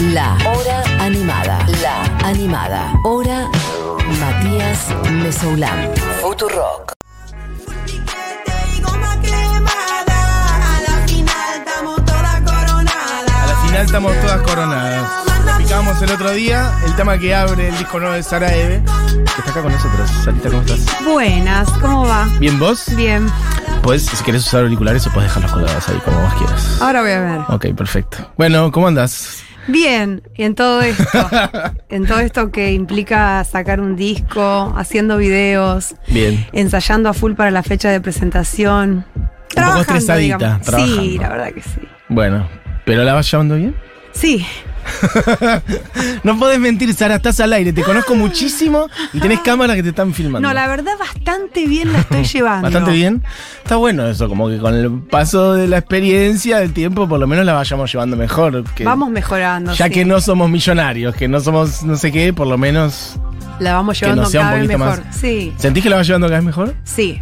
[0.00, 1.58] La Hora Animada.
[1.82, 2.92] La Animada.
[3.04, 3.48] Hora
[4.20, 5.90] Matías Mesoulán.
[6.20, 6.92] Futurock.
[7.86, 10.76] y goma quemada.
[10.76, 13.30] A la final estamos todas coronadas.
[13.30, 15.10] A la final estamos todas coronadas.
[15.46, 18.82] Lo picamos el otro día, el tema que abre el disco nuevo de Sara Eve.
[18.84, 20.10] que Está acá con nosotros.
[20.24, 21.04] Sarita, ¿cómo estás?
[21.04, 22.26] Buenas, ¿cómo va?
[22.38, 22.94] ¿Bien vos?
[22.94, 23.26] Bien,
[23.82, 26.80] Pues, si querés usar auriculares, o puedes dejarlos colgados ahí, como vos quieras.
[26.80, 27.40] ahora voy a ver.
[27.48, 28.18] Ok, perfecto.
[28.36, 29.42] Bueno, ¿cómo andás?
[29.68, 31.30] Bien, y en todo esto,
[31.90, 36.46] en todo esto que implica sacar un disco, haciendo videos, Bien.
[36.52, 39.04] ensayando a full para la fecha de presentación.
[39.50, 40.66] Trabajando, estresadita, digamos.
[40.66, 41.80] Sí, la verdad que sí.
[42.08, 42.48] Bueno,
[42.84, 43.76] ¿pero la vas llevando bien?
[44.12, 44.44] Sí,
[46.22, 47.72] No podés mentir, Sara, estás al aire.
[47.72, 50.46] Te conozco muchísimo y tenés cámaras que te están filmando.
[50.48, 52.62] no, la verdad bastante bien la estoy llevando.
[52.64, 53.22] Bastante bien.
[53.62, 57.26] Está bueno eso, como que con el paso de la experiencia, del tiempo, por lo
[57.26, 58.64] menos la vayamos llevando mejor.
[58.74, 59.72] que- Vamos mejorando.
[59.74, 59.90] Ya sí.
[59.92, 63.16] que no somos millonarios, que no somos no sé qué, por lo menos.
[63.60, 65.04] La vamos que llevando nos sea un cada vez mejor.
[65.04, 65.16] más.
[65.16, 66.74] Sí, ¿Sentís que la vas llevando cada vez mejor?
[66.84, 67.20] sí,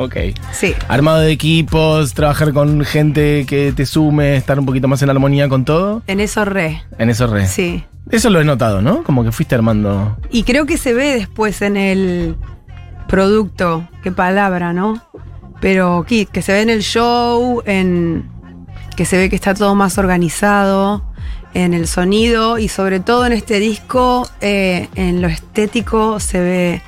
[0.00, 0.16] Ok.
[0.52, 0.74] sí.
[0.88, 5.48] Armado de equipos, trabajar con gente que te sume, estar un poquito más en armonía
[5.48, 6.02] con todo.
[6.06, 6.82] En eso re.
[6.98, 7.46] En eso re.
[7.46, 7.84] Sí.
[8.10, 9.04] Eso lo he notado, ¿no?
[9.04, 10.16] Como que fuiste armando.
[10.30, 12.36] Y creo que se ve después en el
[13.06, 15.02] producto, qué palabra, ¿no?
[15.60, 18.28] Pero que, que se ve en el show, en
[18.96, 21.04] que se ve que está todo más organizado,
[21.54, 26.82] en el sonido y sobre todo en este disco, eh, en lo estético se ve,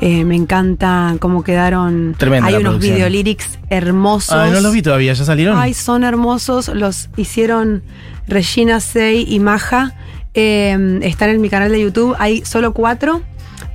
[0.00, 2.14] eh, me encanta cómo quedaron.
[2.18, 4.34] Tremenda Hay unos videolyrics hermosos.
[4.36, 5.56] Ay, no los vi todavía, ¿ya salieron?
[5.58, 6.68] Ay, son hermosos.
[6.68, 7.82] Los hicieron
[8.28, 9.94] Regina Sey y Maja.
[10.34, 12.14] Eh, están en mi canal de YouTube.
[12.18, 13.22] Hay solo cuatro.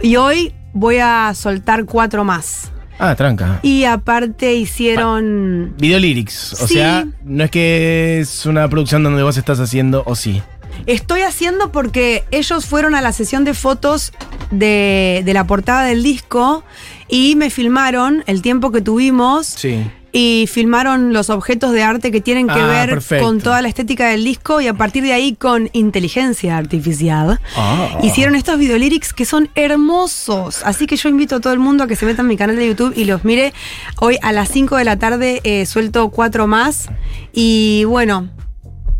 [0.01, 2.71] Y hoy voy a soltar cuatro más.
[2.99, 3.59] Ah, tranca.
[3.63, 5.73] Y aparte hicieron.
[5.79, 6.53] Video lyrics.
[6.61, 6.75] O Sí.
[6.75, 10.43] sea, no es que es una producción donde vos estás haciendo, o sí.
[10.85, 14.13] Estoy haciendo porque ellos fueron a la sesión de fotos
[14.51, 16.63] de, de la portada del disco
[17.07, 19.45] y me filmaron el tiempo que tuvimos.
[19.47, 19.85] Sí.
[20.13, 23.23] Y filmaron los objetos de arte que tienen que Ah, ver perfecto.
[23.25, 27.39] con toda la estética del disco y a partir de ahí con inteligencia artificial.
[27.55, 27.97] Ah.
[28.03, 30.63] Hicieron estos videolyrics que son hermosos.
[30.65, 32.57] Así que yo invito a todo el mundo a que se metan en mi canal
[32.57, 33.53] de YouTube y los mire.
[34.01, 36.89] Hoy a las 5 de la tarde eh, suelto cuatro más.
[37.31, 38.27] Y bueno,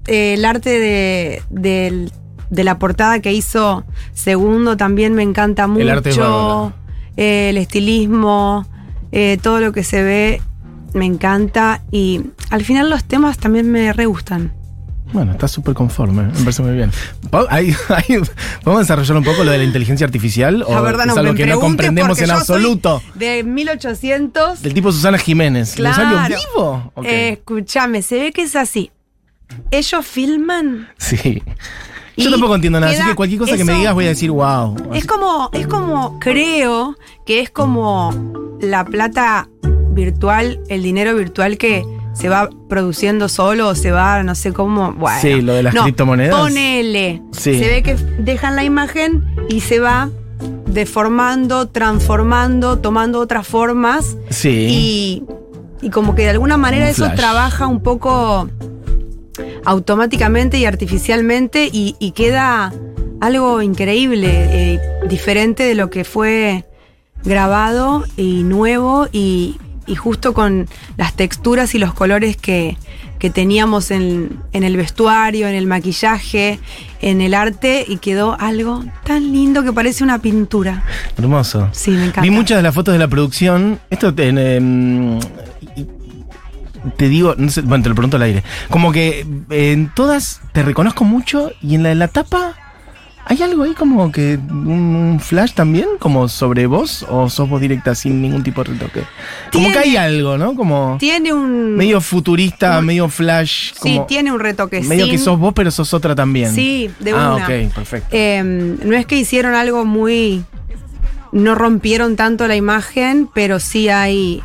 [0.08, 2.12] eh, el arte de, del-
[2.50, 5.82] de la portada que hizo Segundo también me encanta mucho.
[5.82, 6.18] El arte es.
[7.18, 8.66] Eh, el estilismo,
[9.12, 10.42] eh, todo lo que se ve
[10.94, 11.82] me encanta.
[11.92, 14.52] Y al final los temas también me re gustan.
[15.14, 16.90] Bueno, está súper conforme, me parece muy bien.
[17.30, 18.18] Pa- ahí- ahí-
[18.64, 20.64] ¿Podemos desarrollar un poco lo de la inteligencia artificial?
[20.66, 23.02] ¿O La verdad es no algo me que no comprendemos en absoluto?
[23.16, 24.62] De 1800.
[24.62, 25.78] Del tipo Susana Jiménez.
[25.78, 25.96] ¿Le Claro.
[26.18, 26.94] salió vivo?
[27.04, 28.90] Eh, escúchame, se ve que es así.
[29.72, 30.90] Ellos filman.
[30.98, 31.42] sí.
[32.18, 34.76] Yo tampoco entiendo nada, así que cualquier cosa que me digas voy a decir wow.
[34.94, 36.96] Es como, es como, creo
[37.26, 38.14] que es como
[38.60, 39.48] la plata
[39.94, 44.92] virtual, el dinero virtual que se va produciendo solo o se va, no sé cómo.
[44.92, 46.38] Bueno, Sí, lo de las No, criptomonedas.
[46.40, 47.22] Ponele.
[47.32, 47.58] Sí.
[47.58, 50.10] Se ve que dejan la imagen y se va
[50.68, 54.18] deformando, transformando, tomando otras formas.
[54.30, 54.68] Sí.
[54.70, 55.24] Y,
[55.82, 57.18] y como que de alguna manera Un eso flash.
[57.18, 58.50] trabaja un poco
[59.66, 62.74] automáticamente y artificialmente y, y queda
[63.20, 66.66] algo increíble, eh, diferente de lo que fue
[67.24, 70.68] grabado y nuevo y, y justo con
[70.98, 72.78] las texturas y los colores que,
[73.20, 76.60] que teníamos en, en el vestuario, en el maquillaje,
[77.02, 80.84] en el arte y quedó algo tan lindo que parece una pintura.
[81.18, 81.70] Hermoso.
[81.72, 82.22] Sí, me encanta.
[82.22, 83.80] Vi muchas de las fotos de la producción.
[83.92, 85.20] Esto te, em,
[87.02, 88.44] te digo, no sé, bueno, te lo pregunto al aire.
[88.70, 92.54] Como que eh, en todas te reconozco mucho y en la de la tapa
[93.26, 97.96] hay algo ahí como que un, flash también, como sobre vos o sos vos directa
[97.96, 99.02] sin ningún tipo de retoque.
[99.52, 100.54] Como que hay algo, ¿no?
[100.54, 101.76] Como Tiene un...
[101.76, 103.72] medio futurista, medio flash.
[103.82, 104.82] sí, tiene un retoque.
[104.82, 106.54] Medio que sos vos, pero sos otra también.
[106.54, 107.46] Sí, de ah, una.
[107.46, 108.10] ok, perfecto.
[108.12, 110.46] Eh, no es que hicieron algo muy.
[111.32, 114.44] No rompieron tanto la imagen, pero sí hay,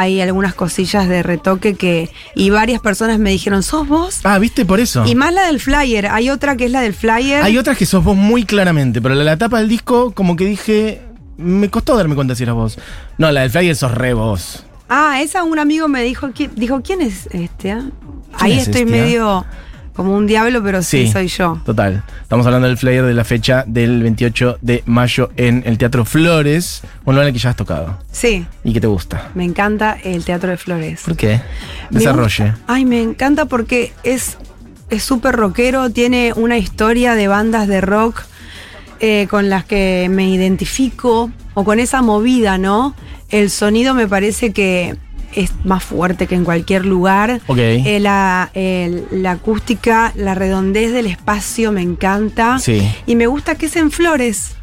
[0.00, 2.10] hay algunas cosillas de retoque que.
[2.34, 4.20] Y varias personas me dijeron, ¿sos vos?
[4.24, 4.64] ah, ¿viste?
[4.64, 5.04] Por eso.
[5.06, 6.06] Y más la del flyer.
[6.06, 7.42] Hay otra que es la del flyer.
[7.42, 10.44] Hay otras que sos vos muy claramente, pero la, la tapa del disco, como que
[10.46, 11.02] dije.
[11.36, 12.78] Me costó darme cuenta si eras vos.
[13.16, 14.64] No, la del flyer sos re vos.
[14.90, 17.70] Ah, esa un amigo me dijo, ¿qui- dijo, ¿quién es este?
[17.72, 17.84] ah?"
[18.34, 19.44] Ahí es estoy este, ah?
[20.00, 21.12] Como un diablo, pero sí, Sí.
[21.12, 21.60] soy yo.
[21.66, 22.02] Total.
[22.22, 26.80] Estamos hablando del flyer de la fecha del 28 de mayo en el Teatro Flores,
[27.04, 29.28] un lugar en el que ya has tocado Sí, y que te gusta.
[29.34, 31.02] me encanta el Teatro de Flores.
[31.04, 31.40] ¿Por qué?
[31.90, 32.54] Desarrolle.
[32.66, 34.38] Ay, me encanta porque es
[34.88, 38.22] es súper rockero, tiene una historia de bandas de rock
[39.00, 42.94] eh, con las que me identifico, o con esa movida, ¿no?
[43.28, 44.96] El sonido me parece que
[45.34, 47.40] es más fuerte que en cualquier lugar.
[47.46, 47.58] Ok.
[47.58, 48.50] Eh, la,
[49.10, 52.58] la acústica, la redondez del espacio me encanta.
[52.58, 52.82] Sí.
[53.06, 54.56] Y me gusta que es en Flores.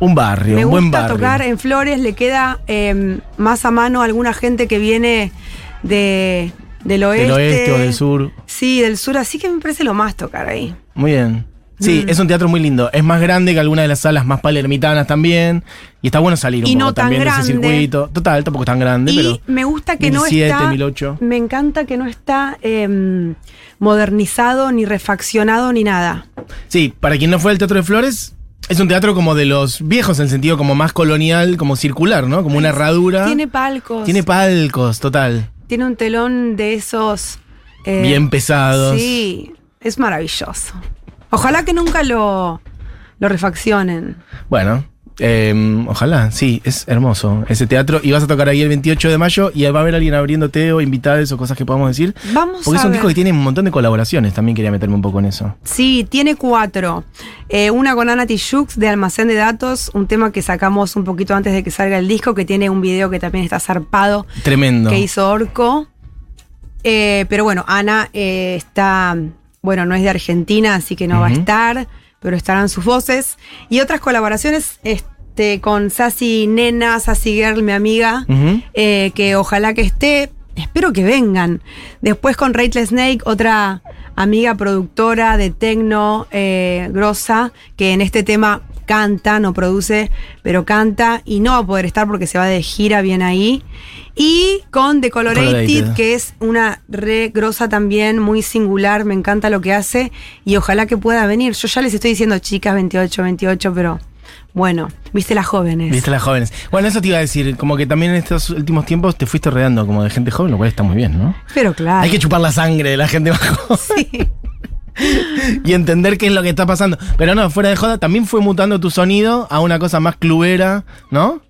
[0.00, 1.16] Un barrio, Me un buen gusta barrio.
[1.16, 5.32] tocar en Flores, le queda eh, más a mano a alguna gente que viene
[5.82, 6.52] de,
[6.84, 7.24] del oeste.
[7.24, 8.30] Del oeste o del sur.
[8.46, 10.72] Sí, del sur, así que me parece lo más tocar ahí.
[10.94, 11.46] Muy bien.
[11.80, 12.10] Sí, Mm.
[12.10, 12.90] es un teatro muy lindo.
[12.92, 15.62] Es más grande que alguna de las salas más palermitanas también.
[16.02, 18.10] Y está bueno salir un Y poco no también de ese circuito.
[18.12, 19.40] Total, tampoco es tan grande, Y pero.
[19.46, 20.68] me gusta que no 1007, está.
[20.70, 21.18] 1008.
[21.20, 23.34] Me encanta que no está em,
[23.78, 26.26] modernizado, ni refaccionado, ni nada.
[26.68, 28.34] Sí, para quien no fue al Teatro de Flores,
[28.68, 32.26] es un teatro como de los viejos, en el sentido como más colonial, como circular,
[32.26, 32.42] ¿no?
[32.42, 33.26] Como una herradura.
[33.26, 34.04] Tiene palcos.
[34.04, 35.48] Tiene palcos, total.
[35.68, 37.38] tiene un telón de esos.
[37.84, 39.00] eh, Bien pesados.
[39.00, 40.74] Sí, es maravilloso.
[41.30, 42.60] Ojalá que nunca lo,
[43.18, 44.16] lo refaccionen.
[44.48, 44.84] Bueno,
[45.20, 48.00] eh, ojalá, sí, es hermoso ese teatro.
[48.02, 50.72] Y vas a tocar ahí el 28 de mayo y va a haber alguien abriéndote
[50.72, 52.14] o invitados o cosas que podamos decir.
[52.32, 52.98] Vamos Porque a es un ver.
[52.98, 55.56] disco que tiene un montón de colaboraciones, también quería meterme un poco en eso.
[55.64, 57.04] Sí, tiene cuatro.
[57.48, 61.34] Eh, una con Ana Tijoux de Almacén de Datos, un tema que sacamos un poquito
[61.34, 64.88] antes de que salga el disco, que tiene un video que también está zarpado, Tremendo.
[64.90, 65.88] que hizo Orco.
[66.84, 69.16] Eh, pero bueno, Ana eh, está,
[69.68, 71.88] bueno, no es de Argentina, así que no va a estar,
[72.20, 73.36] pero estarán sus voces.
[73.68, 78.24] Y otras colaboraciones este, con Sassy Nena, Sassy Girl, mi amiga,
[78.72, 80.32] eh, que ojalá que esté.
[80.56, 81.60] Espero que vengan.
[82.00, 83.82] Después con Rachel Snake, otra
[84.16, 90.10] amiga productora de tecno eh, grosa, que en este tema canta, no produce,
[90.42, 93.62] pero canta y no va a poder estar porque se va de gira bien ahí.
[94.16, 95.94] Y con The Colorated, Colorated.
[95.94, 100.10] que es una re grosa también, muy singular, me encanta lo que hace
[100.44, 101.52] y ojalá que pueda venir.
[101.52, 104.00] Yo ya les estoy diciendo chicas 28, 28, pero
[104.54, 105.92] bueno, viste las jóvenes.
[105.92, 106.52] Viste las jóvenes.
[106.72, 109.50] Bueno, eso te iba a decir, como que también en estos últimos tiempos te fuiste
[109.50, 111.36] rodeando como de gente joven, lo cual está muy bien, ¿no?
[111.54, 112.00] Pero claro.
[112.00, 114.28] Hay que chupar la sangre de la gente más joven Sí.
[115.64, 116.98] y entender qué es lo que está pasando.
[117.16, 120.84] Pero no, fuera de joda, también fue mutando tu sonido a una cosa más clubera,
[121.10, 121.40] ¿no?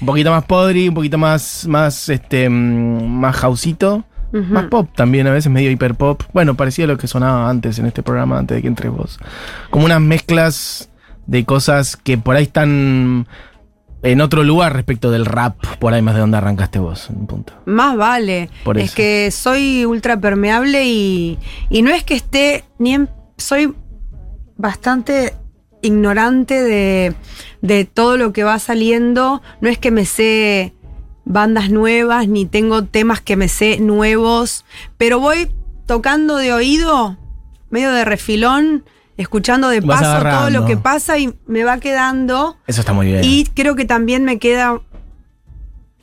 [0.00, 4.04] Un poquito más podri, un poquito más, más, este, mm, más houseito.
[4.32, 6.22] Más pop también, a veces medio hiper pop.
[6.34, 9.18] Bueno, parecía a lo que sonaba antes en este programa, antes de que entres vos.
[9.70, 10.90] Como unas mezclas
[11.26, 13.26] de cosas que por ahí están
[14.06, 17.52] en otro lugar respecto del rap, por ahí más de donde arrancaste vos, un punto.
[17.64, 18.50] Más vale.
[18.64, 18.94] Por es eso.
[18.94, 21.38] que soy ultra permeable y,
[21.70, 23.74] y no es que esté ni en, soy
[24.56, 25.34] bastante
[25.82, 27.14] ignorante de,
[27.62, 29.42] de todo lo que va saliendo.
[29.60, 30.72] No es que me sé
[31.24, 34.64] bandas nuevas ni tengo temas que me sé nuevos,
[34.96, 35.50] pero voy
[35.84, 37.18] tocando de oído,
[37.70, 38.84] medio de refilón,
[39.16, 42.56] escuchando de Vas paso todo lo que pasa y me va quedando.
[42.66, 43.20] Eso está muy bien.
[43.24, 44.80] Y creo que también me queda.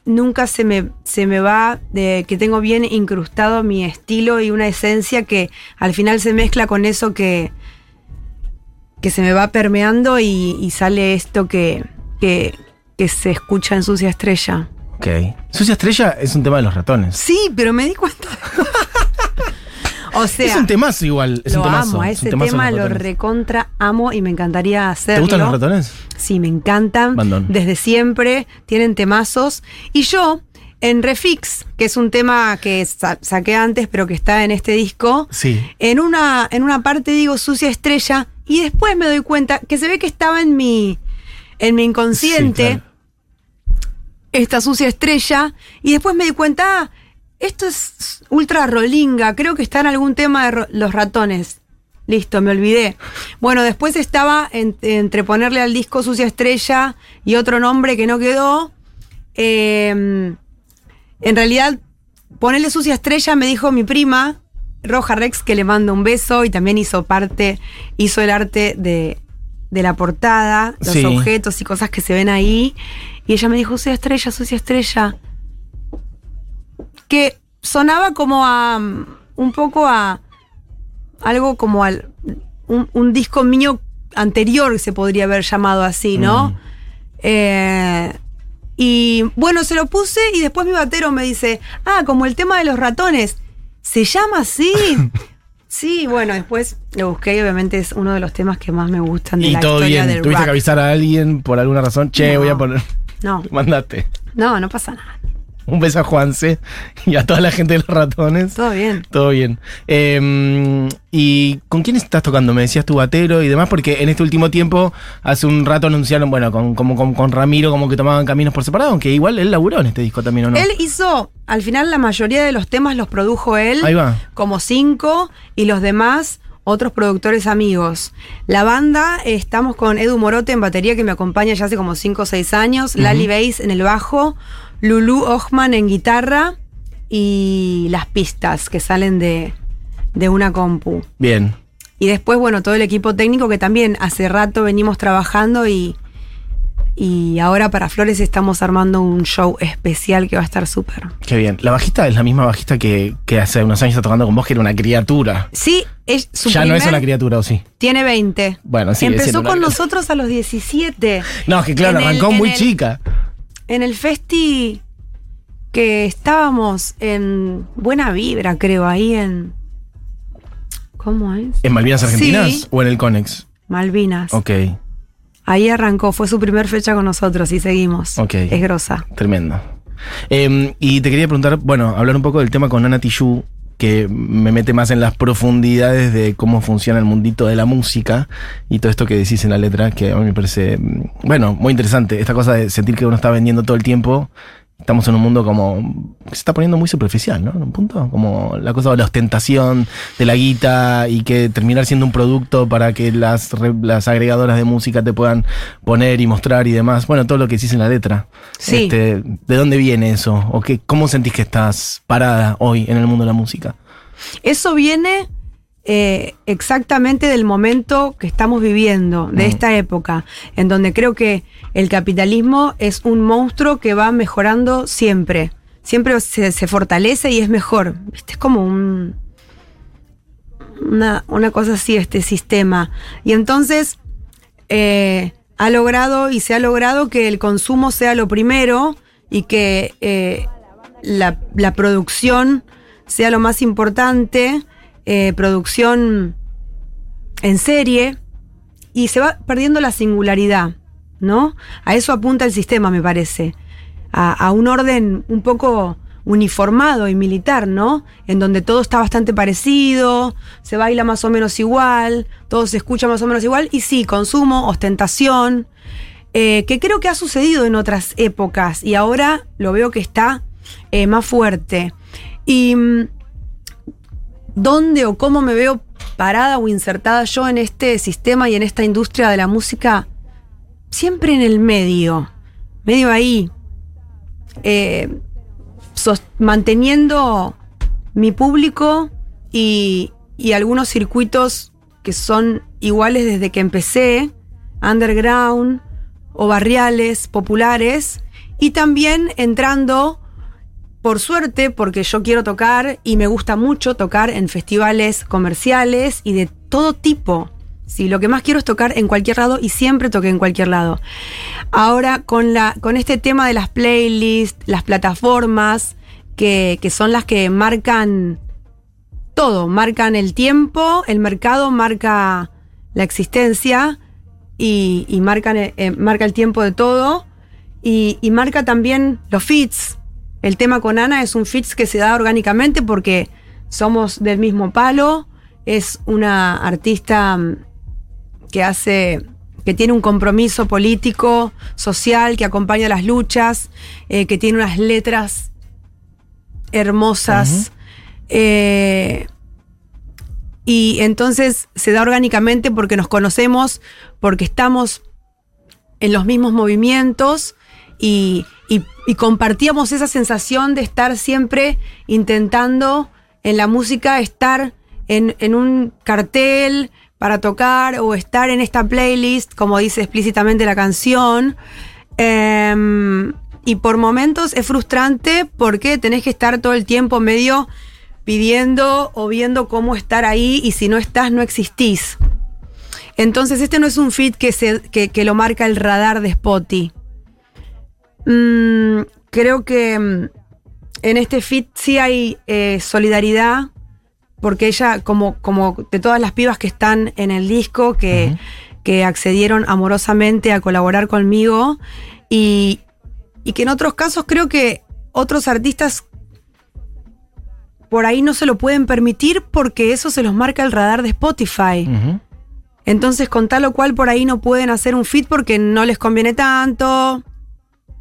[0.05, 4.67] Nunca se me, se me va de que tengo bien incrustado mi estilo y una
[4.67, 7.53] esencia que al final se mezcla con eso que,
[9.01, 11.85] que se me va permeando y, y sale esto que,
[12.19, 12.53] que,
[12.97, 14.67] que se escucha en Sucia Estrella.
[14.97, 15.07] Ok.
[15.51, 17.15] Sucia Estrella es un tema de los ratones.
[17.15, 18.27] Sí, pero me di cuenta.
[20.15, 21.41] O sea, es un temazo igual.
[21.45, 21.89] Es lo un temazo.
[21.91, 25.15] amo, a es un ese tema lo recontra amo y me encantaría hacerlo.
[25.27, 25.91] ¿Te gustan los ratones?
[26.17, 27.15] Sí, me encantan.
[27.15, 27.47] Bandón.
[27.49, 28.47] Desde siempre.
[28.65, 29.63] Tienen temazos.
[29.93, 30.41] Y yo,
[30.81, 34.73] en Refix, que es un tema que sa- saqué antes, pero que está en este
[34.73, 35.61] disco, Sí.
[35.79, 38.27] en una, en una parte digo sucia estrella.
[38.45, 40.99] Y después me doy cuenta que se ve que estaba en mi,
[41.59, 42.63] en mi inconsciente.
[42.73, 42.93] Sí, claro.
[44.31, 45.53] Esta sucia estrella.
[45.83, 46.91] Y después me di cuenta, ah,
[47.39, 49.35] esto es ultra rolinga.
[49.35, 51.59] Creo que está en algún tema de los ratones.
[52.07, 52.97] Listo, me olvidé.
[53.39, 58.19] Bueno, después estaba en- entre ponerle al disco Sucia Estrella y otro nombre que no
[58.19, 58.71] quedó.
[59.35, 59.89] Eh,
[61.21, 61.79] en realidad,
[62.39, 64.41] ponerle Sucia Estrella me dijo mi prima,
[64.83, 67.57] Roja Rex, que le mando un beso y también hizo parte,
[67.95, 69.17] hizo el arte de,
[69.71, 71.05] de la portada, los Sí.
[71.05, 72.75] objetos y cosas que se ven ahí.
[73.25, 75.15] Y ella me dijo, Sucia Estrella, Sucia Estrella.
[77.07, 78.79] Que sonaba como a.
[78.79, 79.05] mm,
[79.35, 80.19] un poco a.
[81.21, 82.09] algo como al.
[82.67, 83.79] un, un disco mío
[84.15, 86.49] anterior se podría haber llamado así, ¿no?
[86.49, 86.55] Mm.
[87.25, 88.13] Eh,
[88.75, 92.57] y bueno, se lo puse y después mi batero me dice, ah, como el tema
[92.57, 93.37] de los ratones,
[93.81, 94.73] ¿se llama así?
[95.67, 98.99] sí, bueno, después lo busqué y obviamente es uno de los temas que más me
[98.99, 100.13] gustan de Y la todo historia bien.
[100.15, 102.11] del Tuviste que avisar a alguien por alguna razón.
[102.11, 102.39] Che, No.
[102.39, 102.81] voy a poner.
[103.21, 104.07] No, Mandate.
[104.33, 105.19] no, no pasa nada.
[105.65, 106.59] Un beso a Juanse
[107.05, 108.53] y a toda la gente de los ratones.
[108.53, 109.05] Todo bien.
[109.09, 109.59] Todo bien.
[109.87, 112.55] Eh, ¿Y con quién estás tocando?
[112.55, 114.91] Me decías tu batero y demás, porque en este último tiempo,
[115.21, 118.63] hace un rato anunciaron, bueno, con, como, con, con Ramiro, como que tomaban caminos por
[118.63, 120.57] separado, aunque igual él laburó en este disco también, ¿o no?
[120.57, 123.81] Él hizo, al final la mayoría de los temas los produjo él.
[123.83, 124.17] Ahí va.
[124.33, 128.13] como cinco y los demás otros productores amigos.
[128.47, 132.23] La banda, estamos con Edu Morote en batería que me acompaña ya hace como cinco
[132.23, 134.35] o seis años, Lali Bass en el bajo,
[134.83, 136.55] Lulu Ochman en guitarra
[137.07, 139.53] y las pistas que salen de,
[140.13, 141.01] de una compu.
[141.17, 141.55] Bien.
[141.99, 145.95] Y después, bueno, todo el equipo técnico que también hace rato venimos trabajando y,
[146.97, 151.03] y ahora para Flores estamos armando un show especial que va a estar súper.
[151.25, 151.57] Qué bien.
[151.61, 154.45] La bajista es la misma bajista que, que hace unos años está tocando con vos,
[154.45, 155.47] que era una criatura.
[155.53, 157.61] Sí, es su ya no es una criatura, ¿o sí?
[157.77, 158.59] Tiene 20.
[158.63, 161.23] Bueno, sigue Empezó una con nosotros a los 17.
[161.47, 162.99] No, es que claro, En arrancó muy el- chica.
[163.67, 164.81] En el festi
[165.71, 169.53] que estábamos en Buena Vibra, creo, ahí en.
[170.97, 171.59] ¿Cómo es?
[171.63, 172.67] ¿En Malvinas Argentinas Sí.
[172.69, 173.47] o en el Conex?
[173.67, 174.33] Malvinas.
[174.33, 174.49] Ok,
[175.45, 178.17] Ahí arrancó, fue su primer fecha con nosotros y seguimos.
[178.17, 178.33] Ok.
[178.35, 179.05] Es grosa.
[179.15, 179.59] tremendo.
[180.29, 183.43] Eh, y te quería preguntar, bueno, hablar un poco del tema con Ana Tijoux,
[183.77, 188.27] que me mete más en las profundidades de cómo funciona el mundito de la música
[188.69, 191.53] y todo esto que decís en la letra, que a mí me parece, mm, bueno,
[191.53, 192.19] muy interesante.
[192.19, 194.29] Esta cosa de sentir que uno está vendiendo todo el tiempo.
[194.79, 197.51] Estamos en un mundo como que se está poniendo muy superficial, ¿no?
[197.51, 199.87] En un punto, como la cosa de la ostentación,
[200.19, 204.57] de la guita y que terminar siendo un producto para que las, re- las agregadoras
[204.57, 205.45] de música te puedan
[205.85, 207.07] poner y mostrar y demás.
[207.07, 208.27] Bueno, todo lo que decís en la letra.
[208.59, 208.83] Sí.
[208.83, 210.43] Este, ¿De dónde viene eso?
[210.51, 213.75] ¿O qué, cómo sentís que estás parada hoy en el mundo de la música?
[214.41, 215.29] Eso viene
[215.85, 219.49] eh, exactamente del momento que estamos viviendo, de Mm.
[219.49, 220.25] esta época,
[220.55, 225.51] en donde creo que el capitalismo es un monstruo que va mejorando siempre.
[225.81, 227.95] Siempre se, se fortalece y es mejor.
[228.27, 229.15] Es como un.
[230.81, 232.91] Una, una cosa así, este sistema.
[233.23, 233.99] Y entonces
[234.69, 238.95] eh, ha logrado y se ha logrado que el consumo sea lo primero
[239.29, 240.47] y que eh,
[241.01, 242.63] la, la producción
[243.05, 244.61] sea lo más importante,
[245.05, 246.35] eh, producción
[247.41, 248.17] en serie,
[248.93, 250.75] y se va perdiendo la singularidad,
[251.19, 251.55] ¿no?
[251.83, 253.55] A eso apunta el sistema, me parece.
[254.15, 258.05] A, un orden un poco uniformado y militar, ¿no?
[258.27, 263.07] En donde todo está bastante parecido, se baila más o menos igual, todo se escucha
[263.07, 265.67] más o menos igual, y sí, consumo, ostentación,
[266.35, 270.43] eh, que creo que ha sucedido en otras épocas y ahora lo veo que está
[270.91, 271.93] eh, más fuerte.
[272.45, 273.07] Y mm,
[274.55, 275.81] dónde o cómo me veo
[276.17, 280.07] parada o insertada yo en este sistema y en esta industria de la música,
[280.89, 282.29] siempre en el medio,
[282.83, 283.49] medio ahí,
[284.63, 285.19] eh,
[286.37, 287.55] manteniendo
[288.13, 289.09] mi público
[289.51, 290.11] y
[290.53, 294.31] algunos circuitos que son iguales desde que empecé,
[294.81, 295.81] underground
[296.33, 298.21] o barriales, populares,
[298.59, 300.19] y también entrando
[301.03, 306.31] por suerte, porque yo quiero tocar y me gusta mucho tocar en festivales comerciales y
[306.31, 307.51] de todo tipo.
[307.85, 310.69] Sí, lo que más quiero es tocar en cualquier lado y siempre toqué en cualquier
[310.69, 311.01] lado.
[311.71, 315.97] Ahora, con, la, con este tema de las playlists, las plataformas,
[316.37, 318.39] que, que son las que marcan
[319.33, 322.49] todo, marcan el tiempo, el mercado marca
[322.93, 323.99] la existencia
[324.57, 327.25] y, marcan, eh, eh, marca el tiempo de todo
[327.81, 329.97] y, y marca también los fits.
[330.43, 333.29] El tema con Ana es un fits que se da orgánicamente porque
[333.69, 335.27] somos del mismo palo,
[335.65, 337.57] es una artista mm,
[338.51, 339.25] que hace
[339.65, 343.69] que tiene un compromiso político, social, que acompaña las luchas,
[344.09, 345.53] eh, que tiene unas letras
[346.73, 347.71] hermosas.
[348.27, 349.27] Eh,
[350.65, 353.79] y entonces se da orgánicamente porque nos conocemos,
[354.19, 355.03] porque estamos
[356.01, 357.55] en los mismos movimientos
[357.97, 358.45] y,
[359.07, 363.09] y- compartíamos esa sensación de estar siempre intentando
[363.43, 364.73] en la música estar
[365.07, 370.75] en, en un cartel para tocar o estar en esta playlist, como dice explícitamente la
[370.75, 371.55] canción.
[372.17, 373.33] Em,
[373.65, 377.67] y por momentos es frustrante porque tenés que estar todo el tiempo medio
[378.25, 382.17] pidiendo o viendo cómo estar ahí y si no estás no existís.
[383.15, 386.91] Entonces este no es un fit que, se, que, lo marca el radar de Spotty.
[388.25, 390.29] Mm, creo que mm,
[391.01, 393.69] en este fit sí hay eh, solidaridad,
[394.41, 398.37] porque ella, como, como de todas las pibas que están en el disco, que,
[398.83, 401.79] que accedieron amorosamente a colaborar conmigo,
[402.29, 402.81] y,
[403.43, 406.05] y que en otros casos creo que otros artistas
[407.93, 411.09] por ahí no se lo pueden permitir porque eso se los marca el radar de
[411.09, 411.87] Spotify.
[412.85, 415.99] Entonces, con tal o cual por ahí no pueden hacer un fit porque no les
[415.99, 417.23] conviene tanto.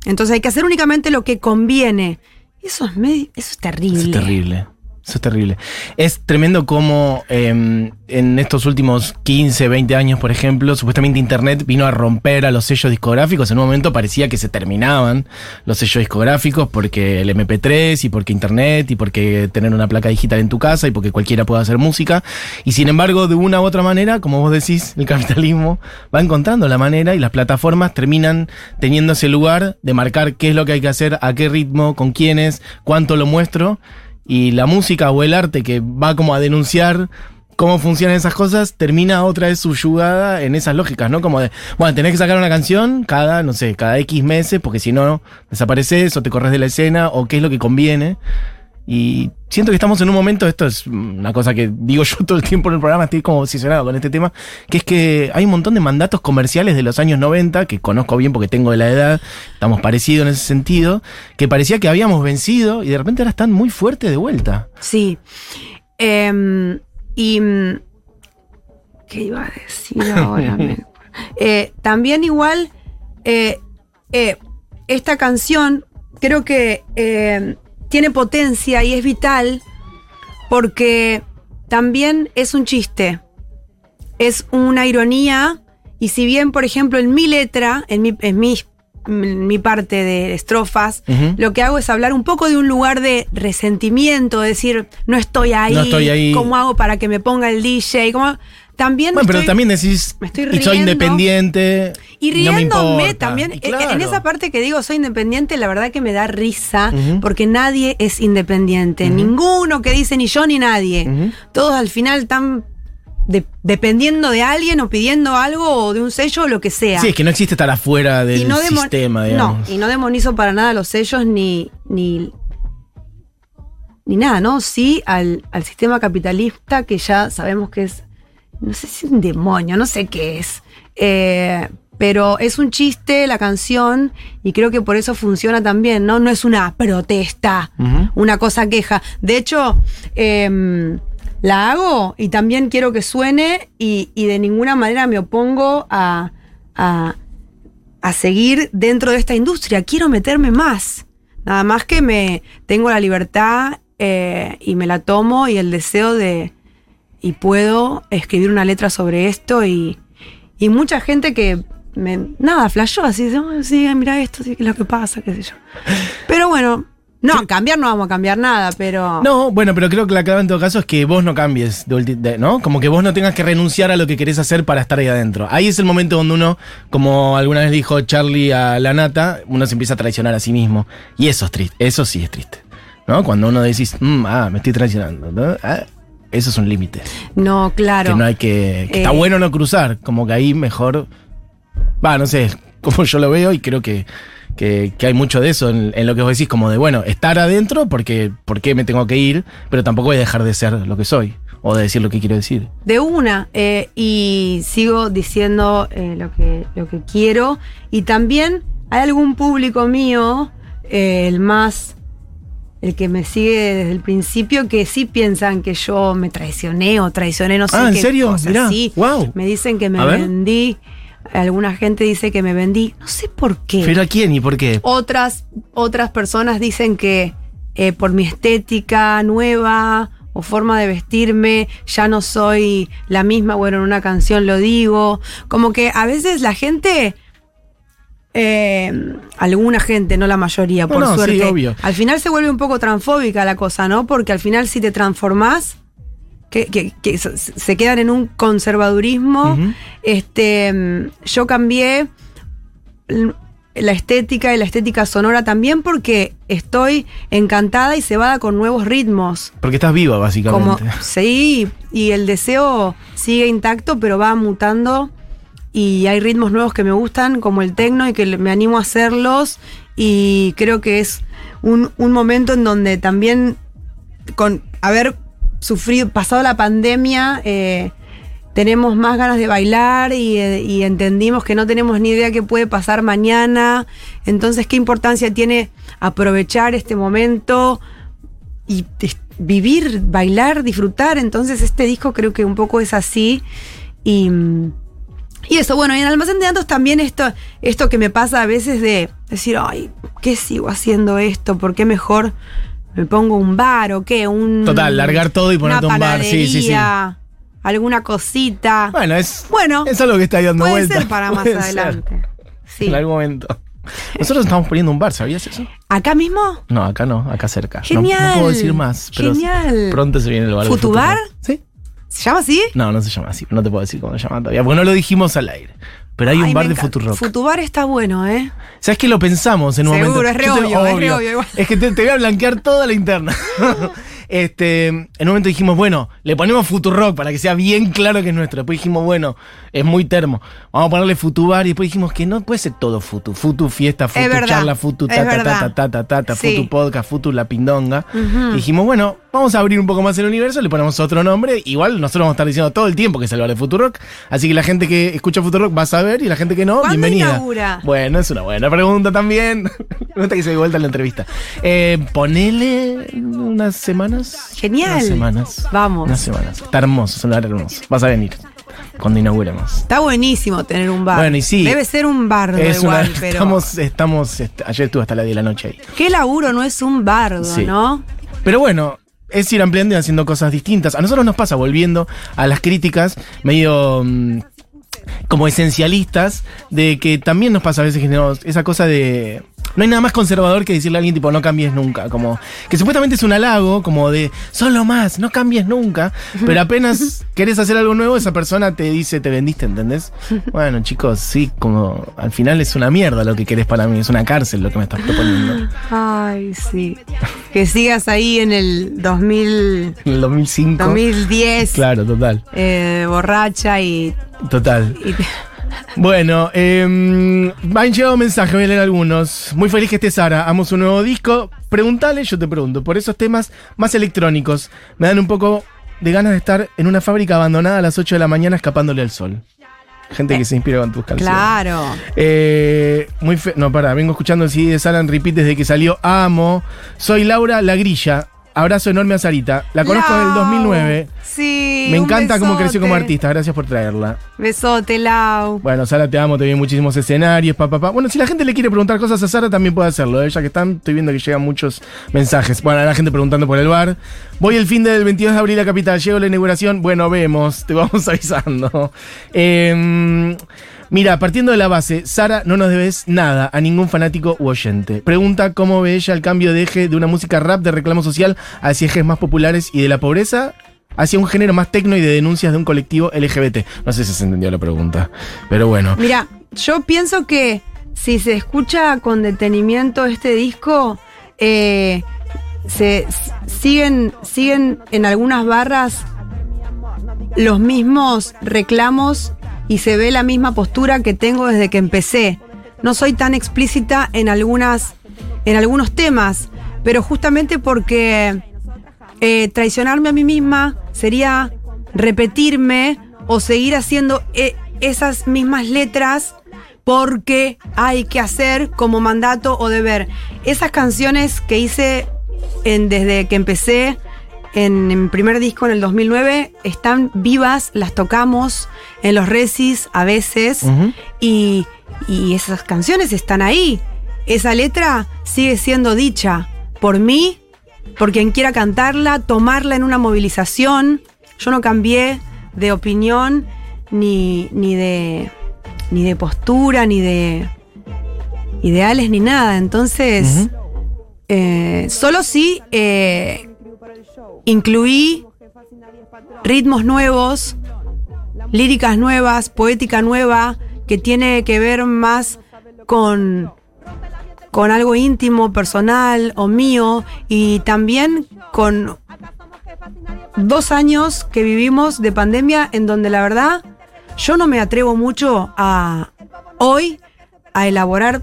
[0.05, 2.19] Entonces hay que hacer únicamente lo que conviene.
[2.63, 3.99] Eso es, medio- eso es terrible.
[3.99, 4.67] Eso es terrible.
[5.05, 5.57] Eso es terrible.
[5.97, 11.87] Es tremendo como em, en estos últimos 15, 20 años, por ejemplo, supuestamente Internet vino
[11.87, 13.51] a romper a los sellos discográficos.
[13.51, 15.27] En un momento parecía que se terminaban
[15.65, 20.39] los sellos discográficos porque el MP3 y porque Internet y porque tener una placa digital
[20.39, 22.23] en tu casa y porque cualquiera puede hacer música.
[22.65, 25.81] Y sin embargo, de una u otra manera, como vos decís, el capitalismo
[26.15, 30.55] va encontrando la manera y las plataformas terminan teniendo ese lugar de marcar qué es
[30.55, 33.81] lo que hay que hacer, a qué ritmo, con quiénes, cuánto lo muestro.
[34.27, 37.09] Y la música o el arte que va como a denunciar
[37.57, 41.21] cómo funcionan esas cosas, termina otra vez subyugada en esas lógicas, ¿no?
[41.21, 44.81] Como de, bueno, tenés que sacar una canción cada, no sé, cada X meses, porque
[44.81, 48.17] si no, desapareces o te corres de la escena, o qué es lo que conviene.
[48.87, 52.39] Y siento que estamos en un momento, esto es una cosa que digo yo todo
[52.39, 54.33] el tiempo en el programa, estoy como obsesionado con este tema,
[54.69, 58.17] que es que hay un montón de mandatos comerciales de los años 90, que conozco
[58.17, 59.21] bien porque tengo de la edad,
[59.53, 61.03] estamos parecidos en ese sentido,
[61.37, 64.69] que parecía que habíamos vencido y de repente ahora están muy fuertes de vuelta.
[64.81, 65.19] Sí.
[65.99, 66.81] Em,
[67.15, 67.41] y.
[67.41, 67.81] mm,
[69.09, 70.57] ¿Qué iba a decir ahora?
[71.37, 72.71] Eh, también, igual,
[73.25, 73.59] eh,
[74.13, 74.37] eh,
[74.89, 75.85] esta canción
[76.21, 77.57] creo que eh,
[77.93, 79.61] tiene potencia y es vital
[80.49, 81.23] porque
[81.69, 83.21] también es un chiste.
[84.19, 85.61] Es una ironía.
[85.99, 88.59] Y si bien, por ejemplo, en mi letra, en mi, en mi,
[89.07, 91.05] en mi parte de estrofas,
[91.37, 95.53] lo que hago es hablar un poco de un lugar de resentimiento, decir, no estoy
[95.53, 96.33] ahí, No estoy ahí.
[96.33, 98.13] ¿cómo hago para que me ponga el DJ?
[98.13, 98.39] ¿Cómo?
[98.83, 101.93] También Bueno, pero estoy- también decís, me estoy y soy independiente.
[102.19, 103.27] y no me riéndome importa".
[103.29, 106.93] también, Y en- esa parte que digo soy independiente, la verdad que me da risa,
[107.21, 111.33] porque nadie es independiente, ninguno que dice ni yo ni nadie.
[111.53, 112.65] Todos al final están
[113.29, 117.01] de- dependiendo de alguien o pidiendo algo o de un sello o lo que sea.
[117.01, 119.69] Sí, es que no existe estar afuera del sistema, digamos.
[119.69, 122.33] No, y no demonizo para nada los sellos ni, ni,
[124.05, 124.61] ni nada, ¿no?
[124.61, 128.03] Sí al, al sistema capitalista que ya sabemos que es,
[128.63, 130.63] no sé si es un demonio, no sé qué es.
[130.97, 136.19] Eh, pero es un chiste la canción y creo que por eso funciona también, ¿no?
[136.19, 137.71] No es una protesta,
[138.15, 139.03] una cosa queja.
[139.21, 139.79] De hecho,
[140.15, 140.99] em,
[141.43, 146.33] la hago y también quiero que suene y, y de ninguna manera me opongo a,
[146.75, 147.15] a,
[148.01, 149.83] a seguir dentro de esta industria.
[149.83, 151.07] Quiero meterme más.
[151.45, 156.15] Nada más que me tengo la libertad eh, y me la tomo y el deseo
[156.15, 156.53] de.
[157.23, 159.97] Y puedo escribir una letra sobre esto y,
[160.59, 161.63] y mucha gente que
[161.95, 165.35] me, nada, flashó así, "Oh, sí, mira esto, sí, que es lo que pasa, qué
[165.35, 165.53] sé yo.
[166.27, 166.85] Pero bueno,
[167.21, 169.23] no, a cambiar no vamos a cambiar nada, pero.
[169.23, 171.85] No, bueno, pero creo que la clave en todo caso es que vos no cambies,
[171.87, 172.59] de de- ¿no?
[172.61, 175.07] Como que vos no tengas que renunciar a lo que querés hacer para estar ahí
[175.07, 175.47] adentro.
[175.49, 176.59] Ahí es el momento donde uno,
[176.91, 180.53] como alguna vez dijo Charlie a la nata, uno se empieza a traicionar a sí
[180.53, 180.89] mismo.
[181.17, 182.59] Y eso es triste, eso sí es triste.
[183.07, 183.23] ¿No?
[183.23, 185.31] Cuando uno decís, "Mm, ah, me estoy traicionando.
[185.31, 185.57] ¿no?
[185.63, 185.85] Ah,
[186.33, 187.01] eso es un límite.
[187.37, 188.11] No, claro.
[188.11, 188.89] Que no hay que.
[188.93, 189.17] que está Eh.
[189.17, 189.99] bueno no cruzar.
[189.99, 191.07] Como que ahí mejor.
[192.05, 194.07] Va, no sé, como yo lo veo y creo que.
[194.57, 197.03] Que, que hay mucho de eso en, en lo que vos decís, como de, bueno,
[197.07, 200.75] estar adentro porque, porque me tengo que ir, pero tampoco voy a dejar de ser
[200.75, 202.69] lo que soy o de decir lo que quiero decir.
[202.85, 207.59] De una, eh, y sigo diciendo eh, lo, que, lo que quiero.
[207.91, 210.51] Y también hay algún público mío,
[210.85, 211.97] eh, el más,
[212.83, 217.11] el que me sigue desde el principio, que sí piensan que yo me traicioné o
[217.13, 218.37] traicioné no sé Ah, ¿en qué serio?
[218.45, 218.93] Mirá, Sí,
[219.35, 220.77] me dicen que me A vendí.
[221.33, 222.95] Alguna gente dice que me vendí.
[222.99, 223.83] No sé por qué.
[223.87, 224.81] ¿Pero a quién y por qué?
[224.83, 227.35] Otras, otras personas dicen que
[227.77, 233.77] eh, por mi estética nueva o forma de vestirme ya no soy la misma, bueno,
[233.79, 235.21] en una canción lo digo.
[235.47, 237.15] Como que a veces la gente,
[238.35, 241.75] eh, alguna gente, no la mayoría, por no, suerte, obvio.
[241.83, 244.07] al final se vuelve un poco transfóbica la cosa, ¿no?
[244.07, 245.77] Porque al final si te transformás,
[246.51, 249.57] que, que- que se- quedan en un conservadurismo.
[250.03, 252.09] Este, yo cambié
[253.75, 259.53] la estética y la estética sonora también porque estoy encantada y cebada con nuevos ritmos.
[259.61, 260.85] Porque estás viva, Como, básicamente.
[261.01, 265.11] sí, y el deseo sigue intacto, pero va mutando.
[265.73, 268.83] Y hay ritmos nuevos que me gustan, como el tecno, y que me animo a
[268.83, 269.59] hacerlos.
[269.97, 271.23] Y creo que es
[271.63, 273.57] un, un momento en donde también,
[274.35, 275.17] con haber
[275.61, 277.93] sufrido, pasado la pandemia, eh,
[278.53, 282.43] tenemos más ganas de bailar y, eh, y entendimos que no tenemos ni idea qué
[282.43, 283.87] puede pasar mañana.
[284.27, 287.81] Entonces, ¿qué importancia tiene aprovechar este momento
[288.67, 288.85] y
[289.39, 291.17] vivir, bailar, disfrutar?
[291.17, 293.43] Entonces, este disco creo que un poco es así.
[294.05, 294.73] Y, mm,
[295.49, 298.47] y eso, bueno, y en Almacén de Datos también esto, esto que me pasa a
[298.47, 301.59] veces de decir, ay, ¿qué sigo haciendo esto?
[301.59, 302.33] ¿Por qué mejor
[302.95, 304.29] me pongo un bar o qué?
[304.29, 306.75] Un, Total, largar todo y ponerte un bar, sí, sí, sí.
[307.63, 308.89] Alguna cosita.
[308.93, 310.99] Bueno, es, Bueno, es algo que está dando Puede vueltas.
[310.99, 311.79] ser para más Puede ser.
[311.79, 312.23] adelante.
[312.65, 312.87] Sí.
[312.87, 313.47] En algún momento.
[314.19, 315.65] Nosotros estamos poniendo un bar, ¿sabías eso?
[315.89, 316.41] ¿Acá mismo?
[316.69, 317.83] No, acá no, acá cerca.
[317.83, 318.21] Genial.
[318.29, 319.89] No, puedo decir más, pero Genial.
[319.91, 320.67] pronto se viene el bar.
[320.67, 321.19] ¿Futubar?
[321.41, 321.63] Sí.
[322.13, 322.61] ¿Se llama así?
[322.75, 323.47] No, no se llama así.
[323.51, 325.75] No te puedo decir cómo se llama todavía, porque no lo dijimos al aire.
[326.15, 326.75] Pero hay Ay, un bar de.
[326.77, 327.17] Futurock.
[327.17, 328.53] Futubar está bueno, ¿eh?
[328.81, 330.31] ¿Sabes que lo pensamos en un Seguro, momento?
[330.31, 331.47] es re te- obvio, es re obvio igual.
[331.57, 333.35] Es que te, te voy a blanquear toda la interna.
[334.33, 338.31] este, en un momento dijimos, bueno, le ponemos Futurock para que sea bien claro que
[338.31, 338.63] es nuestro.
[338.63, 339.37] Después dijimos, bueno,
[339.75, 340.41] es muy termo.
[340.73, 343.35] Vamos a ponerle Futubar y después dijimos que no puede ser todo Futu.
[343.35, 346.57] Futu fiesta, Futu verdad, charla, Futu ta ta ta ta ta ta ta, ta, Sí.
[346.57, 348.07] Futu podcast, Futu la pindonga.
[348.15, 351.61] Y dijimos, bueno, vamos a abrir un poco más el universo, le ponemos otro nombre.
[351.67, 353.99] Igual nosotros vamos a estar diciendo todo el tiempo que es el bar de Futurock.
[354.31, 356.81] Así que la gente que escucha Futurock va a saber y la gente que no,
[356.81, 357.29] ¿Cuándo bienvenida.
[357.33, 357.81] inaugura?
[357.85, 359.65] Bueno, es una buena pregunta también.
[360.15, 361.27] Me gusta que se dé vuelta en la entrevista.
[361.63, 363.77] Eh, ponele unas
[364.55, 364.93] Genial.
[364.93, 365.69] Unas semanas.
[365.73, 366.07] Vamos.
[366.07, 366.61] Unas semanas.
[366.63, 367.83] Está hermoso, es un lugar hermoso.
[367.89, 368.35] Vas a venir
[368.99, 369.79] cuando inauguremos.
[369.79, 371.19] Está buenísimo tener un bar.
[371.19, 371.65] Bueno, y sí.
[371.65, 373.33] Debe ser un bardo Es una- igual, pero.
[373.33, 375.81] estamos, estamos, est- ayer estuve hasta las 10 de la noche ahí.
[375.97, 377.65] Qué laburo no es un bardo, Sí.
[377.65, 378.03] ¿no?
[378.45, 378.99] Pero bueno,
[379.31, 380.95] es ir ampliando y haciendo cosas distintas.
[380.95, 382.07] A nosotros nos pasa, volviendo
[382.37, 384.41] a las críticas, medio mm,
[385.29, 389.43] como esencialistas, de que también nos pasa a veces que tenemos esa cosa de.
[389.75, 392.11] No hay nada más conservador que decirle a alguien, tipo, no cambies nunca.
[392.11, 396.13] Como que supuestamente es un halago, como de, solo más, no cambies nunca.
[396.45, 400.13] Pero apenas querés hacer algo nuevo, esa persona te dice, te vendiste, ¿entendés?
[400.53, 404.11] Bueno, chicos, sí, como al final es una mierda lo que querés para mí, es
[404.11, 405.69] una cárcel lo que me estás proponiendo.
[405.91, 406.99] Ay, sí.
[407.53, 410.85] Que sigas ahí en el 2000, En el 2005.
[410.85, 412.45] 2010, Claro, total.
[412.53, 414.15] eh, borracha y.
[414.51, 414.95] Total.
[415.05, 415.15] y-
[415.97, 419.53] Bueno, eh, me han llegado mensajes, voy a leer algunos.
[419.55, 420.49] Muy feliz que estés, Sara.
[420.49, 421.51] Amo su nuevo disco.
[421.69, 425.65] Preguntale, yo te pregunto, por esos temas más electrónicos, me dan un poco
[426.01, 429.03] de ganas de estar en una fábrica abandonada a las 8 de la mañana escapándole
[429.03, 429.41] al sol.
[430.11, 431.35] Gente que se inspira con tus canciones.
[431.35, 431.87] claro.
[432.17, 435.65] Eh, muy fe- No, para, vengo escuchando el CD de Sara en repeat desde que
[435.65, 435.99] salió.
[436.03, 436.63] Amo.
[436.99, 438.29] Soy Laura La Grilla.
[438.55, 439.65] Abrazo enorme a Sarita.
[439.75, 440.35] La conozco en el Lau.
[440.45, 441.09] 2009.
[441.23, 441.89] Sí.
[441.91, 443.29] Me encanta cómo creció como artista.
[443.29, 444.19] Gracias por traerla.
[444.37, 445.59] Besote, Lau.
[445.61, 447.79] Bueno, Sara, te amo, te vi en muchísimos escenarios, papá.
[447.79, 447.91] Pa, pa.
[447.91, 450.23] Bueno, si la gente le quiere preguntar cosas a Sara, también puede hacerlo.
[450.23, 450.29] ¿eh?
[450.29, 452.63] Ya que están, estoy viendo que llegan muchos mensajes.
[452.63, 453.97] Bueno, la gente preguntando por el bar.
[454.39, 456.01] Voy el fin del 22 de abril a Capital.
[456.01, 456.83] Llego a la inauguración.
[456.83, 458.93] Bueno, vemos, te vamos avisando.
[459.33, 460.37] Eh,
[460.93, 465.03] mira, partiendo de la base, Sara, no nos debes nada a ningún fanático u oyente.
[465.03, 468.37] Pregunta cómo ve ella el cambio de eje de una música rap de reclamo social
[468.61, 470.55] hacia ejes más populares y de la pobreza
[470.97, 473.67] hacia un género más tecno y de denuncias de un colectivo LGBT.
[473.85, 475.11] No sé si se entendió la pregunta,
[475.49, 475.97] pero bueno.
[475.99, 477.63] Mira, yo pienso que
[477.95, 480.99] si se escucha con detenimiento este disco,
[481.39, 482.03] eh,
[482.67, 483.07] se
[483.47, 486.05] siguen, siguen en algunas barras
[487.37, 489.33] los mismos reclamos
[489.69, 492.39] y se ve la misma postura que tengo desde que empecé.
[492.83, 494.95] No soy tan explícita en algunas,
[495.45, 496.49] en algunos temas,
[496.83, 498.43] pero justamente porque
[499.21, 501.53] eh, traicionarme a mí misma sería
[501.95, 506.35] repetirme o seguir haciendo eh, esas mismas letras
[506.85, 510.09] porque hay que hacer como mandato o deber.
[510.45, 512.09] Esas canciones que hice
[512.65, 513.99] desde que empecé
[514.55, 518.69] en, en primer disco en el 2009 están vivas, las tocamos
[519.03, 520.65] en los recis a veces
[521.21, 521.67] y,
[522.09, 523.81] y esas canciones están ahí.
[524.27, 526.49] Esa letra sigue siendo dicha
[526.81, 527.39] por mí,
[527.99, 531.03] por quien quiera cantarla, tomarla en una movilización.
[531.39, 532.21] Yo no cambié
[532.55, 533.47] de opinión
[533.91, 535.31] ni, ni de
[535.91, 537.49] ni de postura, ni de
[538.63, 539.59] ideales, ni nada.
[539.59, 540.49] Entonces,
[541.29, 543.49] eh, solo sí eh,
[544.45, 545.27] incluí
[546.45, 547.57] ritmos nuevos,
[548.51, 552.39] líricas nuevas, poética nueva, que tiene que ver más
[552.87, 553.53] con,
[554.51, 558.99] con algo íntimo, personal o mío, y también con
[560.37, 563.65] dos años que vivimos de pandemia en donde la verdad
[564.17, 566.11] yo no me atrevo mucho a
[566.59, 567.01] hoy
[567.53, 568.23] a elaborar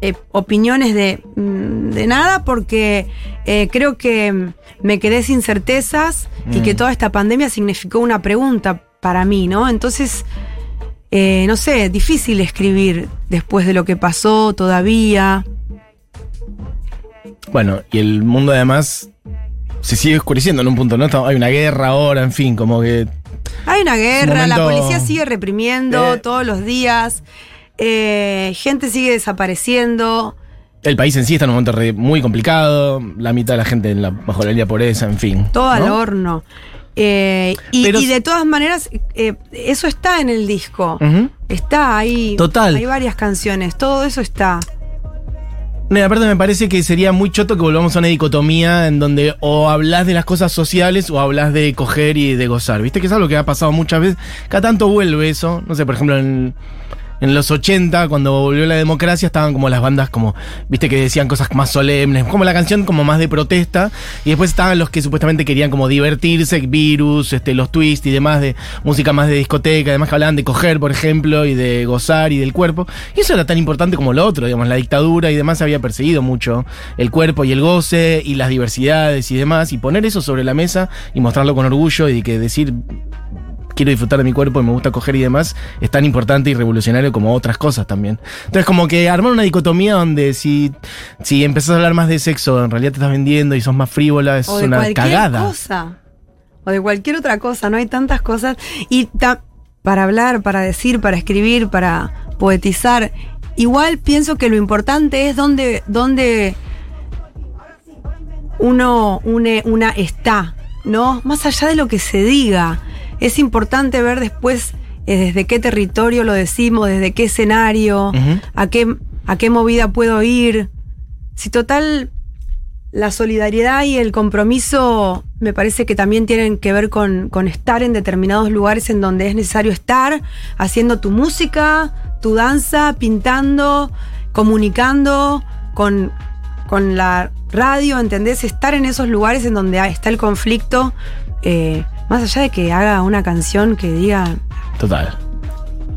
[0.00, 3.08] eh, opiniones de, mm, de nada porque
[3.46, 4.52] eh, creo que mm,
[4.82, 9.68] me quedé sin certezas y que toda esta pandemia significó una pregunta para mí, ¿no?
[9.68, 10.24] Entonces,
[11.10, 15.44] eh, no sé, difícil escribir después de lo que pasó todavía.
[17.52, 19.10] Bueno, y el mundo además
[19.80, 21.26] se sigue oscureciendo en un punto, ¿no?
[21.26, 23.06] Hay una guerra ahora, en fin, como que.
[23.66, 26.18] Hay una guerra, la momento- policía sigue reprimiendo Eh.
[26.18, 27.22] todos los días,
[27.78, 30.36] eh, gente sigue desapareciendo.
[30.84, 33.64] El país en sí está en un momento re- muy complicado, la mitad de la
[33.64, 35.46] gente en la, bajo la línea de pobreza, en fin.
[35.52, 35.96] Todo al ¿no?
[35.96, 36.44] horno.
[36.96, 40.98] Eh, y, Pero- y de todas maneras, eh, eso está en el disco.
[41.48, 42.36] Está ahí.
[42.36, 42.76] Total.
[42.76, 44.60] Hay varias canciones, todo eso está.
[45.90, 49.34] No, aparte me parece que sería muy choto que volvamos a una dicotomía en donde
[49.40, 52.80] o hablas de las cosas sociales o hablas de coger y de gozar.
[52.80, 54.16] ¿Viste que es algo que ha pasado muchas veces?
[54.48, 55.62] Cada tanto vuelve eso.
[55.66, 56.54] No sé, por ejemplo, en,
[57.20, 60.34] en los 80, cuando volvió la democracia, estaban como las bandas como,
[60.68, 63.90] viste, que decían cosas más solemnes, como la canción como más de protesta.
[64.24, 68.40] Y después estaban los que supuestamente querían como divertirse, virus, este, los twists y demás
[68.40, 72.32] de música más de discoteca, además que hablaban de coger, por ejemplo, y de gozar
[72.32, 72.86] y del cuerpo.
[73.16, 76.22] Y eso era tan importante como lo otro, digamos, la dictadura y demás había perseguido
[76.22, 76.64] mucho
[76.96, 79.72] el cuerpo y el goce y las diversidades y demás.
[79.72, 82.74] Y poner eso sobre la mesa y mostrarlo con orgullo y que decir
[83.74, 86.54] quiero disfrutar de mi cuerpo y me gusta coger y demás, es tan importante y
[86.54, 88.18] revolucionario como otras cosas también.
[88.46, 90.72] Entonces, como que armar una dicotomía donde si,
[91.22, 93.90] si empezás a hablar más de sexo, en realidad te estás vendiendo y sos más
[93.90, 95.44] frívola, es O de una cualquier cagada.
[95.44, 95.98] cosa.
[96.64, 97.70] O de cualquier otra cosa.
[97.70, 98.56] No hay tantas cosas.
[98.88, 99.08] Y
[99.82, 103.12] para hablar, para decir, para escribir, para poetizar.
[103.56, 106.56] Igual pienso que lo importante es dónde, dónde
[108.58, 111.20] uno une, una está, ¿no?
[111.24, 112.80] Más allá de lo que se diga.
[113.20, 114.74] Es importante ver después
[115.06, 118.12] eh, desde qué territorio lo decimos, desde qué escenario,
[118.54, 118.96] a, qué,
[119.26, 120.70] a qué movida puedo ir.
[121.34, 122.10] Si total
[122.90, 127.82] la solidaridad y el compromiso me parece que también tienen que ver con, con estar
[127.82, 130.22] en determinados lugares en donde es necesario estar,
[130.56, 133.90] haciendo tu música, tu danza, pintando,
[134.32, 136.12] comunicando con,
[136.66, 138.44] con la radio, ¿entendés?
[138.44, 140.94] Estar en esos lugares en donde está el conflicto,
[141.42, 144.26] eh, más allá de que haga una canción que diga
[144.78, 145.23] Total.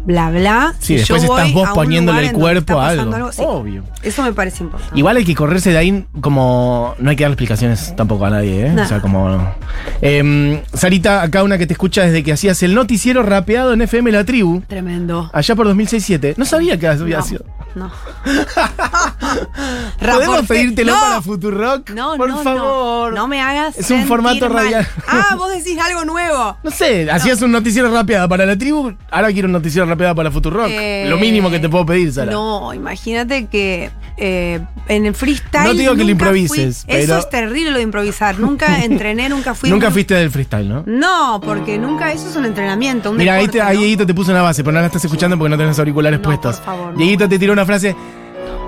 [0.07, 0.73] Bla bla.
[0.79, 3.31] Sí, si después yo estás vos poniéndole el cuerpo a algo.
[3.31, 3.41] sí.
[3.45, 3.83] Obvio.
[4.01, 4.97] Eso me parece importante.
[4.97, 6.95] Igual hay que correrse de ahí como...
[6.97, 8.75] No hay que dar explicaciones tampoco a nadie, ¿eh?
[8.81, 9.53] O sea, como...
[10.01, 14.11] Em, Sarita, acá una que te escucha desde que hacías el noticiero rapeado en FM
[14.11, 15.29] La Tribu, Tremendo.
[15.33, 16.35] allá por 2006-2007.
[16.37, 17.45] No sabía que había No, sido...
[17.75, 17.91] no.
[19.99, 20.99] ¿Podemos pedírtelo No.
[20.99, 21.89] para Futurock?
[21.91, 23.13] No, por no, favor.
[23.13, 23.27] No.
[23.27, 23.77] Me hagas.
[23.77, 24.63] Es un formato mal.
[24.63, 24.87] radial.
[25.07, 26.57] Ah, vos decís algo nuevo.
[26.63, 30.31] No sé, hacías un noticiero rapeado para la tribu, ahora quiero un noticiero rapeado para
[30.31, 30.69] Futurock.
[30.69, 32.31] Eh, Lo mínimo que te puedo pedir, Sara.
[32.31, 35.63] No, imagínate que eh, en el freestyle.
[35.65, 38.39] No te digo que lo improvises, fui- Eso es terrible lo de improvisar.
[38.39, 39.69] Nunca entrené, nunca fui.
[39.69, 40.83] Nunca un- fuiste del freestyle, ¿no?
[40.85, 42.11] No, porque nunca.
[42.11, 43.11] Eso es un entrenamiento.
[43.11, 43.81] Un Mira, ahí, deporte, te- ahí ¿no?
[43.81, 46.23] Dieguito te puso una base, pero no la estás escuchando porque no tenés auriculares No,
[46.23, 46.57] puestos.
[46.57, 47.27] por favor, no.
[47.27, 47.95] Te tiró una frase.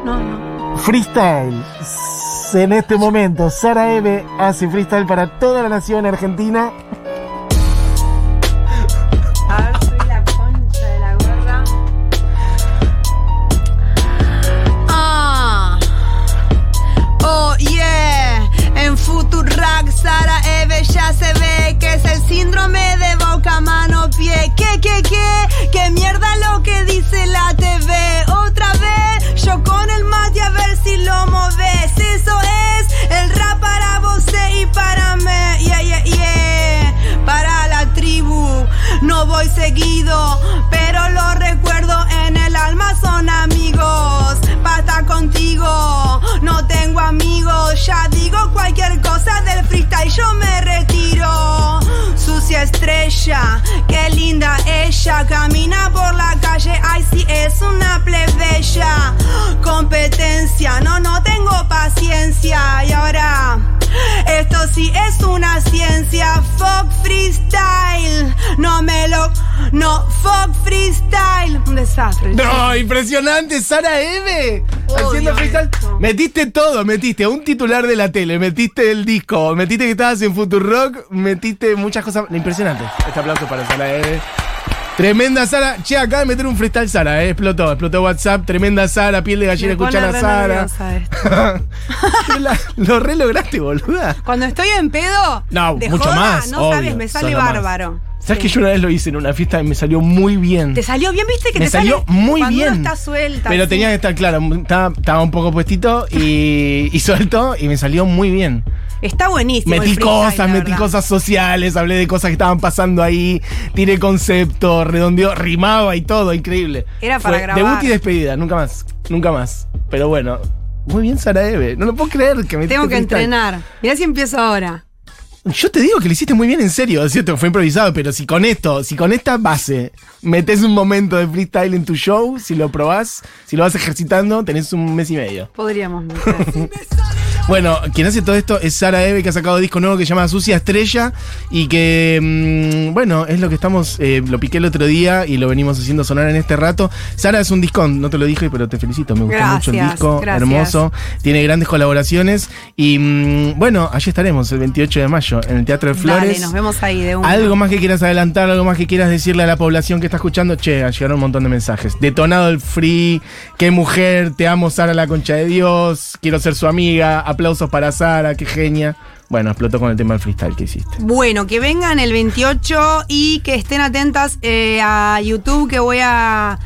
[0.06, 0.78] No, no.
[0.78, 1.62] Freestyle.
[2.54, 6.72] En este momento, Sara Eve hace freestyle para toda la nación argentina.
[48.12, 51.80] Digo cualquier cosa del freestyle, yo me retiro.
[52.16, 59.14] Sucia estrella, qué linda ella, camina por la calle, ay sí es una plebeya.
[59.64, 63.60] Competencia, no, no tengo paciencia y ahora...
[64.28, 68.36] Esto sí es una ciencia, fuck freestyle.
[68.58, 69.32] No me lo.
[69.72, 71.62] No, fuck freestyle.
[71.68, 72.34] Un desastre.
[72.34, 74.64] No, impresionante, Sara Eve.
[74.88, 75.70] Odio Haciendo freestyle.
[75.72, 76.00] esto.
[76.00, 80.34] Metiste todo, metiste un titular de la tele, metiste el disco, metiste que estabas en
[80.34, 82.26] Futurock, metiste muchas cosas.
[82.32, 82.84] Impresionante.
[83.08, 84.20] Este aplauso para Sara Eve.
[84.98, 85.78] Tremenda Sara.
[85.82, 87.30] Che, acaba de meter un freestyle Sara, eh.
[87.30, 88.46] explotó, explotó WhatsApp.
[88.46, 90.68] Tremenda Sara, piel de gallina, escuchar a Sara.
[92.40, 94.16] La- lo re lograste, boluda.
[94.26, 95.44] Cuando estoy en pedo.
[95.52, 97.46] No, de mucho joda, más, No obvio, sabes, me sale más.
[97.54, 98.00] bárbaro.
[98.20, 98.48] ¿Sabes Sí.
[98.48, 100.74] que yo una vez lo hice en una fiesta y me salió muy bien?
[100.74, 101.26] ¿Te salió bien?
[101.28, 102.74] ¿Viste que me te salió sale muy cuando bien.
[102.76, 103.50] Está suelta.
[103.50, 107.78] Pero tenía que estar, claro, estaba, estaba un poco puestito y, y suelto y me
[107.78, 108.64] salió muy bien.
[109.02, 109.74] Está buenísimo.
[109.78, 113.42] Metí cosas, metí cosas sociales, hablé de cosas que estaban pasando ahí,
[113.74, 116.86] tiré concepto, redondeó, rimaba y todo, increíble.
[117.00, 117.64] Era para Fue grabar.
[117.64, 119.70] Debut y despedida, nunca más, nunca más.
[119.90, 120.40] Pero bueno,
[120.86, 123.62] muy bien Sara Eve, no lo puedo creer que me Tengo que entrenar.
[123.82, 124.84] Mirá si empiezo ahora.
[125.46, 128.12] Yo te digo que lo hiciste muy bien en serio, es cierto, fue improvisado, pero
[128.12, 132.38] si con esto, si con esta base metes un momento de freestyle en tu show,
[132.40, 135.50] si lo probás, si lo vas ejercitando, tenés un mes y medio.
[135.54, 136.06] Podríamos.
[137.50, 140.10] Bueno, quien hace todo esto es Sara Eve, que ha sacado disco nuevo que se
[140.10, 141.14] llama Sucia Estrella
[141.50, 145.38] y que, mm, bueno, es lo que estamos, eh, lo piqué el otro día y
[145.38, 146.92] lo venimos haciendo sonar en este rato.
[147.16, 149.80] Sara es un discón, no te lo dije, pero te felicito, me gustó mucho el
[149.80, 150.44] disco, gracias.
[150.44, 155.66] hermoso, tiene grandes colaboraciones y, mm, bueno, allí estaremos el 28 de mayo en el
[155.66, 156.30] Teatro de Flores.
[156.30, 157.30] Dale, nos vemos ahí de una.
[157.30, 160.18] Algo más que quieras adelantar, algo más que quieras decirle a la población que está
[160.18, 160.56] escuchando.
[160.56, 161.96] Che, llegaron un montón de mensajes.
[162.00, 163.24] Detonado el free,
[163.58, 167.94] qué mujer, te amo Sara la concha de Dios, quiero ser su amiga, aplausos para
[167.94, 168.98] Sara, qué genia.
[169.30, 170.98] Bueno, explotó con el tema del freestyle que hiciste.
[171.00, 176.60] Bueno, que vengan el 28 y que estén atentas eh, a YouTube que voy a...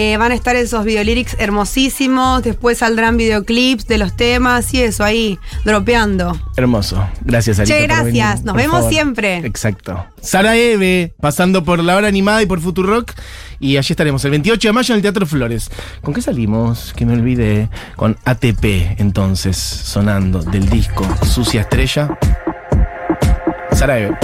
[0.00, 5.02] eh, van a estar esos videolyrics hermosísimos, después saldrán videoclips de los temas y eso
[5.02, 6.40] ahí, dropeando.
[6.56, 7.04] Hermoso.
[7.22, 7.74] Gracias, Sarita.
[7.74, 8.04] Che, por gracias.
[8.04, 8.92] venir, Nos por vemos favor.
[8.92, 9.36] siempre.
[9.38, 10.06] Exacto.
[10.22, 13.12] Sara Eve, pasando por la hora animada y por Futurock.
[13.58, 15.68] Y allí estaremos el 28 de mayo en el Teatro Flores.
[16.02, 16.92] ¿Con qué salimos?
[16.94, 17.68] Que me olvidé.
[17.96, 22.16] Con ATP, entonces, sonando del disco Sucia Estrella.
[23.72, 24.16] Sara Eve.